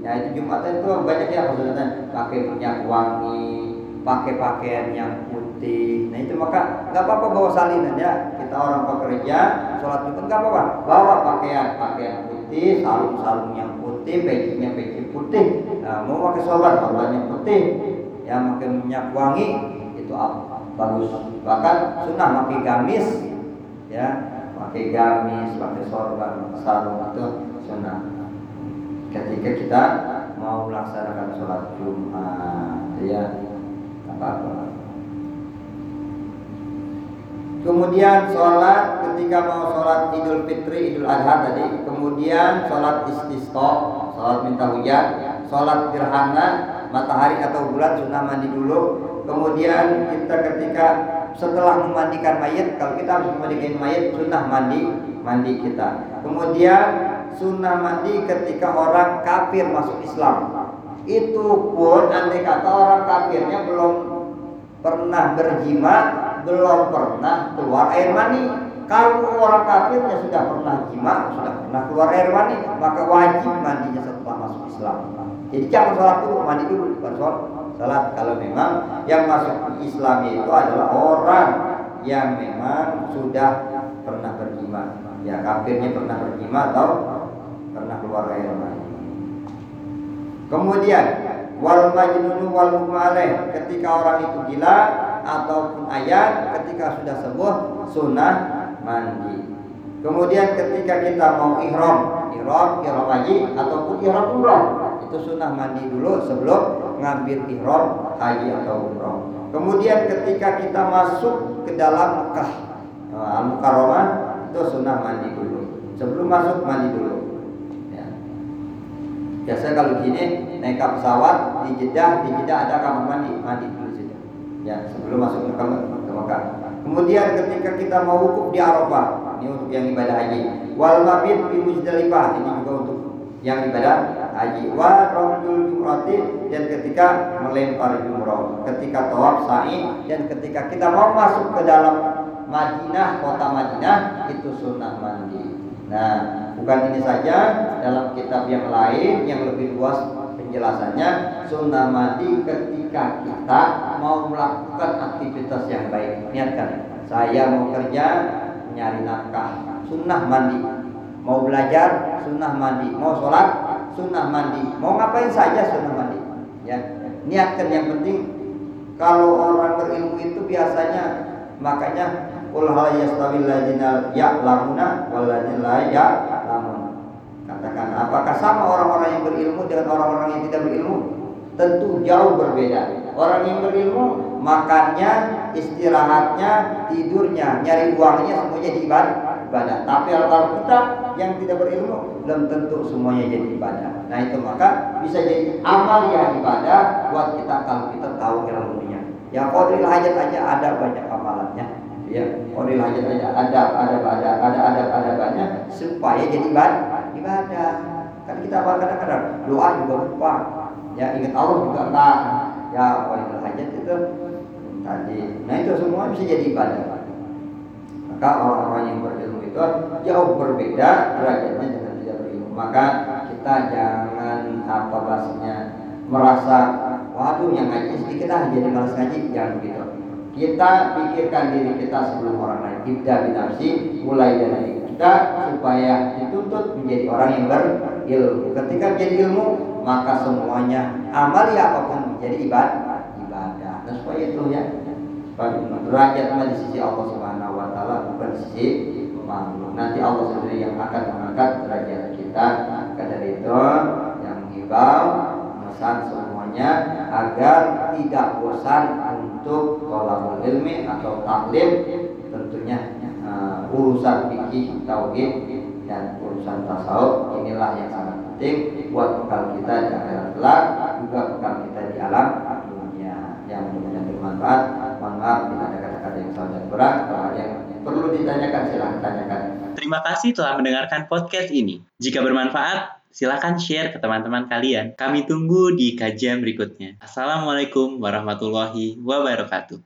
Ya 0.00 0.16
itu 0.16 0.40
Jumat 0.40 0.64
itu 0.64 0.88
banyak 1.04 1.28
ya 1.28 1.52
maksudnya 1.52 2.08
pakai 2.08 2.38
minyak 2.48 2.88
wangi 2.88 3.76
pakai 4.00 4.40
pakaian 4.40 4.96
yang 4.96 5.28
putih. 5.28 6.08
Nah 6.08 6.24
itu 6.24 6.32
maka 6.40 6.88
nggak 6.88 7.04
apa-apa 7.04 7.26
bawa 7.36 7.50
salinan 7.52 8.00
ya 8.00 8.32
kita 8.40 8.56
orang 8.56 8.88
pekerja 8.88 9.38
sholat 9.84 10.08
Jumat 10.08 10.24
nggak 10.24 10.40
apa-apa. 10.40 10.62
Bawa 10.88 11.14
pakaian 11.20 11.76
pakaian 11.76 12.16
putih 12.32 12.80
sarung-sarung 12.80 13.52
yang 13.52 13.79
putih 14.10 14.26
pecinya 14.26 14.74
peci 14.74 15.00
putih. 15.14 15.46
Nah, 15.86 16.02
mau 16.02 16.34
pakai 16.34 16.42
sholat 16.42 16.74
sholatnya 16.82 17.30
putih. 17.30 17.62
Ya 18.26 18.42
pakai 18.42 18.68
minyak 18.74 19.14
wangi 19.14 19.48
itu 19.94 20.10
apa? 20.10 20.66
Bagus. 20.74 21.14
Bahkan 21.46 21.76
sunnah 22.02 22.28
pakai 22.42 22.58
gamis 22.66 23.06
ya. 23.86 24.08
Pakai 24.58 24.90
gamis 24.90 25.54
pakai 25.62 25.86
sorban 25.86 26.50
sarung 26.66 27.14
itu 27.14 27.26
sunnah. 27.70 28.02
Ketika 29.14 29.50
kita 29.62 29.82
mau 30.42 30.66
melaksanakan 30.66 31.38
sholat 31.38 31.62
Jumat 31.78 32.98
ya. 33.06 33.24
Apa-apa 34.10 34.70
kemudian 37.60 38.32
sholat 38.32 39.04
ketika 39.04 39.38
mau 39.44 39.68
sholat 39.68 40.16
Idul 40.16 40.48
Fitri 40.48 40.96
Idul 40.96 41.06
Adha 41.06 41.52
tadi. 41.52 41.84
Kemudian 41.84 42.66
sholat 42.66 43.04
istisqa 43.12 43.99
sholat 44.20 44.44
minta 44.44 44.66
hujan 44.68 45.06
sholat 45.48 45.80
gerhana 45.96 46.46
matahari 46.92 47.40
atau 47.40 47.72
bulan 47.72 47.96
sunnah 47.96 48.22
mandi 48.28 48.52
dulu. 48.52 48.80
Kemudian 49.24 50.10
kita 50.12 50.36
ketika 50.52 50.86
setelah 51.38 51.88
memandikan 51.88 52.36
mayat 52.36 52.76
kalau 52.76 53.00
kita 53.00 53.10
harus 53.16 53.32
memandikan 53.38 53.80
mayat 53.80 54.12
sunnah 54.12 54.42
mandi 54.44 54.80
mandi 55.24 55.52
kita. 55.64 56.20
Kemudian 56.20 56.86
sunnah 57.40 57.80
mandi 57.80 58.28
ketika 58.28 58.68
orang 58.76 59.24
kafir 59.24 59.64
masuk 59.72 60.04
Islam. 60.04 60.52
Itu 61.08 61.72
pun 61.72 62.12
andai 62.12 62.44
kata 62.44 62.68
orang 62.68 63.02
kafirnya 63.08 63.58
belum 63.64 63.94
pernah 64.84 65.32
berjima 65.32 65.96
belum 66.40 66.88
pernah 66.88 67.52
keluar 67.52 67.92
air 67.92 68.16
mani 68.16 68.69
kalau 68.90 69.38
orang 69.38 69.70
kafirnya 69.70 70.18
sudah 70.18 70.50
pernah 70.50 70.90
jima 70.90 71.30
sudah 71.30 71.62
pernah 71.62 71.82
keluar 71.86 72.10
air 72.10 72.34
mani 72.34 72.58
maka 72.82 73.06
wajib 73.06 73.54
mandinya 73.62 74.02
setelah 74.02 74.34
masuk 74.42 74.66
Islam. 74.66 74.98
Jadi 75.54 75.66
jangan 75.70 75.94
sholat 75.94 76.18
dulu 76.26 76.36
mandi 76.42 76.64
dulu 76.66 76.98
baru 76.98 77.14
sholat 77.14 77.38
sholat. 77.78 78.02
Kalau 78.18 78.34
memang 78.42 78.70
yang 79.06 79.30
masuk 79.30 79.78
Islam 79.78 80.26
itu 80.26 80.50
adalah 80.50 80.90
orang 80.90 81.48
yang 82.02 82.34
memang 82.34 83.14
sudah 83.14 83.50
pernah 84.02 84.34
berjima. 84.34 84.82
Ya 85.22 85.38
kafirnya 85.38 85.94
pernah 85.94 86.16
berjima 86.26 86.60
atau 86.74 86.88
pernah 87.70 87.96
keluar 88.02 88.26
air 88.34 88.50
mani. 88.58 88.90
Kemudian 90.50 91.04
wal 91.62 91.94
majnunu 91.94 92.50
wal 92.50 92.74
ketika 93.54 93.88
orang 94.02 94.18
itu 94.26 94.38
gila 94.50 94.78
ataupun 95.22 95.86
ayat 95.86 96.58
ketika 96.58 96.98
sudah 96.98 97.16
sembuh 97.22 97.54
sunnah 97.86 98.59
mandi. 98.90 99.36
Kemudian 100.00 100.56
ketika 100.56 100.94
kita 101.06 101.26
mau 101.38 101.60
ihram, 101.62 101.98
ihram, 102.34 102.68
ihram 102.82 103.06
haji 103.06 103.52
ataupun 103.54 104.00
ihram 104.02 104.26
umrah, 104.34 104.62
itu 105.04 105.16
sunnah 105.22 105.52
mandi 105.54 105.86
dulu 105.86 106.24
sebelum 106.26 106.62
ngambil 106.98 107.38
ihram 107.46 107.84
haji 108.18 108.48
atau 108.64 108.90
umrah. 108.90 109.16
Kemudian 109.50 110.08
ketika 110.08 110.62
kita 110.62 110.82
masuk 110.88 111.66
ke 111.68 111.76
dalam 111.76 112.32
Mekah, 112.32 112.50
eh, 113.12 113.30
Al-Mukarramah, 113.38 114.06
itu 114.50 114.60
sunnah 114.72 114.96
mandi 115.04 115.28
dulu. 115.36 115.60
Sebelum 116.00 116.26
masuk 116.32 116.64
mandi 116.64 116.96
dulu. 116.96 117.14
Ya. 117.92 118.06
Biasa 119.44 119.76
kalau 119.76 120.00
gini 120.00 120.48
naik 120.64 120.80
ke 120.80 120.86
pesawat 120.96 121.66
di 121.68 121.70
Jeddah, 121.76 122.24
di 122.24 122.30
Jeddah 122.40 122.58
ada 122.66 122.76
kamar 122.80 123.04
mandi, 123.04 123.36
mandi 123.42 123.66
dulu 123.68 123.92
saja. 123.92 124.16
Ya, 124.64 124.76
sebelum 124.96 125.18
masuk 125.28 125.44
ke 125.44 125.64
Mekah. 126.08 126.69
Kemudian 126.90 127.38
ketika 127.38 127.78
kita 127.78 128.02
mau 128.02 128.18
wukuf 128.18 128.50
di 128.50 128.58
Arafah, 128.58 129.38
ini 129.38 129.46
untuk 129.46 129.70
yang 129.70 129.94
ibadah 129.94 130.10
haji. 130.10 130.74
Wal 130.74 131.06
mabit 131.06 131.38
di 131.54 131.58
Muzdalifah, 131.62 132.34
ini 132.34 132.50
juga 132.50 132.72
untuk 132.82 132.98
yang 133.46 133.62
ibadah 133.70 133.94
haji. 134.34 134.74
Wa 134.74 135.14
ramjul 135.14 135.70
jumrati 135.70 136.18
dan 136.50 136.66
ketika 136.66 137.06
melempar 137.46 138.02
jumrah, 138.02 138.66
ketika 138.66 139.06
tawaf 139.06 139.46
sa'i 139.46 140.02
dan 140.10 140.26
ketika 140.34 140.66
kita 140.66 140.90
mau 140.90 141.14
masuk 141.14 141.54
ke 141.54 141.62
dalam 141.62 142.26
Madinah, 142.50 143.22
kota 143.22 143.46
Madinah 143.54 144.26
itu 144.34 144.50
sunnah 144.58 144.98
mandi. 144.98 145.46
Nah, 145.86 146.14
bukan 146.58 146.90
ini 146.90 147.06
saja 147.06 147.36
dalam 147.86 148.18
kitab 148.18 148.50
yang 148.50 148.66
lain 148.66 149.30
yang 149.30 149.46
lebih 149.46 149.78
luas 149.78 150.19
penjelasannya 150.50 151.08
sunnah 151.46 151.94
mandi 151.94 152.42
ketika 152.42 153.22
kita 153.22 153.62
mau 154.02 154.26
melakukan 154.26 154.98
aktivitas 154.98 155.70
yang 155.70 155.94
baik. 155.94 156.26
Niatkan, 156.34 156.90
saya 157.06 157.54
mau 157.54 157.70
kerja 157.70 158.04
nyari 158.74 159.06
nafkah, 159.06 159.78
sunnah 159.86 160.26
mandi. 160.26 160.58
Mau 161.22 161.46
belajar, 161.46 162.18
sunnah 162.26 162.58
mandi. 162.58 162.90
Mau 162.98 163.14
sholat, 163.22 163.48
sunnah 163.94 164.26
mandi. 164.26 164.74
Mau 164.82 164.98
ngapain 164.98 165.30
saja 165.30 165.70
sunnah 165.70 165.94
mandi. 165.94 166.18
Ya, 166.66 166.98
niatkan 167.30 167.70
yang 167.70 167.86
penting. 167.94 168.26
Kalau 168.98 169.38
orang 169.38 169.78
berilmu 169.78 170.18
itu 170.18 170.44
biasanya 170.50 171.30
makanya 171.62 172.26
Qul 172.50 172.66
hal 172.66 172.98
yastawil 172.98 173.46
ladzina 173.46 174.10
ya'lamuna 174.10 175.06
wal 175.14 175.30
ladzina 175.30 175.62
la. 175.62 175.78
Katakan, 175.86 176.29
apakah 178.06 178.34
sama 178.40 178.62
orang-orang 178.64 179.08
yang 179.18 179.22
berilmu 179.28 179.62
dengan 179.68 179.86
orang-orang 179.92 180.28
yang 180.38 180.42
tidak 180.48 180.60
berilmu? 180.64 180.96
Tentu 181.58 182.00
jauh 182.06 182.40
berbeda. 182.40 182.80
Orang 183.12 183.44
yang 183.44 183.58
berilmu 183.60 184.04
makannya, 184.40 185.12
istirahatnya, 185.52 186.52
tidurnya, 186.88 187.60
nyari 187.60 187.92
uangnya 187.92 188.34
semuanya 188.40 188.70
di 188.72 188.80
ibadah. 188.88 189.16
Tapi 189.84 190.08
kalau 190.14 190.62
kita 190.62 190.78
yang 191.18 191.36
tidak 191.42 191.56
berilmu 191.60 192.22
belum 192.24 192.46
tentu 192.46 192.86
semuanya 192.86 193.26
jadi 193.26 193.46
ibadah. 193.58 193.90
Nah 194.06 194.18
itu 194.22 194.38
maka 194.38 194.68
bisa 195.02 195.18
jadi 195.26 195.58
amal 195.66 196.08
yang 196.14 196.38
ibadah 196.38 197.10
buat 197.10 197.34
kita 197.34 197.56
kalau 197.66 197.84
kita 197.90 198.08
tahu 198.16 198.46
ilmunya. 198.46 199.00
Ya 199.34 199.50
kodril 199.50 199.86
hajat 199.86 200.14
aja 200.14 200.38
ada 200.42 200.68
banyak 200.78 201.04
amalannya. 201.10 201.66
Ya 202.06 202.24
kodril 202.54 202.78
hajat 202.78 203.04
aja 203.06 203.26
ada 203.34 203.60
ada 203.74 203.96
ada 203.98 204.30
ada 204.38 204.60
ada 204.70 204.82
ada 204.86 205.10
banyak 205.18 205.48
supaya 205.74 206.22
jadi 206.30 206.46
ibadah. 206.46 207.10
Ibadah. 207.18 207.72
Kan 208.30 208.46
kita 208.46 208.62
kadang-kadang 208.62 209.42
doa 209.50 209.68
juga 209.82 209.94
lupa. 210.06 210.32
Ya 210.94 211.18
ingat 211.18 211.34
Allah 211.34 211.56
juga 211.66 211.80
enggak. 211.90 212.18
Ya 212.70 212.86
kodril 213.10 213.42
hajat 213.42 213.68
itu 213.74 213.96
tadi. 214.86 215.20
Nah 215.50 215.54
itu 215.58 215.72
semua 215.82 216.14
bisa 216.14 216.22
jadi 216.30 216.44
ibadah. 216.54 217.02
Maka 218.06 218.30
orang-orang 218.38 218.84
yang 218.86 218.98
berilmu 219.02 219.42
itu 219.42 219.64
jauh 220.06 220.38
berbeda 220.38 220.90
derajatnya 221.18 221.66
dengan 221.74 221.94
tidak 221.98 222.16
berilmu. 222.22 222.48
Maka 222.54 222.84
kita 223.34 223.54
jangan 223.74 224.40
apa 224.70 224.96
bahasanya 225.02 225.56
merasa 226.06 226.58
waduh 227.10 227.50
yang 227.50 227.66
ngaji 227.66 228.06
sedikit 228.06 228.30
jadi 228.30 228.68
malas 228.70 228.94
ngaji 228.94 229.18
jangan 229.34 229.58
begitu. 229.58 229.82
Kita 230.30 230.70
pikirkan 230.94 231.44
diri 231.50 231.72
kita 231.82 231.98
sebelum 232.14 232.38
orang 232.38 232.60
lain. 232.62 232.78
Kita 232.86 233.26
binafsi 233.26 233.98
mulai 234.06 234.38
dari 234.38 234.78
kita 234.86 235.12
supaya 235.50 236.14
dituntut 236.22 236.78
menjadi 236.78 237.04
orang 237.10 237.30
yang 237.34 237.44
berilmu. 238.10 238.50
Ketika 238.58 238.84
menjadi 238.98 239.14
ilmu 239.26 239.46
maka 239.86 240.26
semuanya 240.26 240.98
amal 241.14 241.54
ya 241.54 241.62
apa 241.70 241.80
pun 241.86 242.00
menjadi 242.18 242.36
ibadah. 242.42 242.98
Ibadah. 243.22 243.74
Nah 243.86 243.94
supaya 244.02 244.18
itu 244.26 244.42
ya 244.50 244.62
derajat 245.86 246.28
di 246.52 246.56
sisi 246.66 246.78
Allah 246.82 247.06
Subhanahu 247.06 247.54
wa 247.56 247.66
taala 247.72 248.10
bukan 248.12 248.30
sisi 248.42 248.66
makhluk. 249.22 249.72
Nanti 249.78 250.02
Allah 250.02 250.26
sendiri 250.34 250.58
yang 250.58 250.74
akan 250.76 251.02
mengangkat 251.14 251.50
derajat 251.64 252.02
kita. 252.18 252.46
Maka 252.66 253.02
dari 253.06 253.28
itu 253.38 253.60
yang 254.26 254.36
menghibau 254.44 255.06
memesan 255.62 255.96
semuanya 256.10 256.70
agar 257.08 257.58
tidak 257.94 258.26
bosan 258.42 258.84
untuk 259.22 259.86
tolabul 259.86 260.42
ilmi 260.42 260.84
atau 260.84 261.22
taklim 261.24 261.70
tentunya 262.30 262.78
uh, 263.26 263.66
urusan 263.72 264.30
fikih 264.30 264.86
tauhid 264.86 265.32
dan 265.90 266.22
urusan 266.22 266.70
tasawuf 266.70 267.39
inilah 267.50 267.70
yang 267.74 267.90
sangat 267.90 268.16
penting 268.22 268.56
buat 268.94 269.10
bekal 269.26 269.42
kita 269.58 269.74
di 269.74 269.90
akhirat 269.90 270.26
kelak 270.38 270.62
juga 271.02 271.20
bekal 271.34 271.54
kita 271.66 271.80
di 271.90 271.96
alam 271.98 272.26
dunia 272.70 273.16
yang 273.50 273.62
mudah-mudahan 273.74 274.04
bermanfaat 274.06 274.62
mohon 275.02 275.14
maaf 275.18 275.38
bila 275.50 275.64
ada 275.66 275.78
kata-kata 275.82 276.16
yang 276.22 276.30
salah 276.30 276.50
dan 276.54 276.64
berat 276.70 276.94
kalau 277.10 277.22
ada 277.26 277.40
yang 277.42 277.52
perlu 277.82 278.06
ditanyakan 278.14 278.62
silahkan 278.70 279.00
tanyakan 279.02 279.40
Terima 279.70 280.02
kasih 280.02 280.34
telah 280.34 280.58
mendengarkan 280.58 281.06
podcast 281.06 281.48
ini. 281.54 281.78
Jika 282.02 282.20
bermanfaat, 282.20 283.06
silakan 283.14 283.54
share 283.56 283.94
ke 283.94 284.02
teman-teman 284.02 284.50
kalian. 284.50 284.98
Kami 284.98 285.30
tunggu 285.30 285.78
di 285.78 285.94
kajian 285.94 286.42
berikutnya. 286.42 286.98
Assalamualaikum 286.98 288.02
warahmatullahi 288.02 288.98
wabarakatuh. 288.98 289.78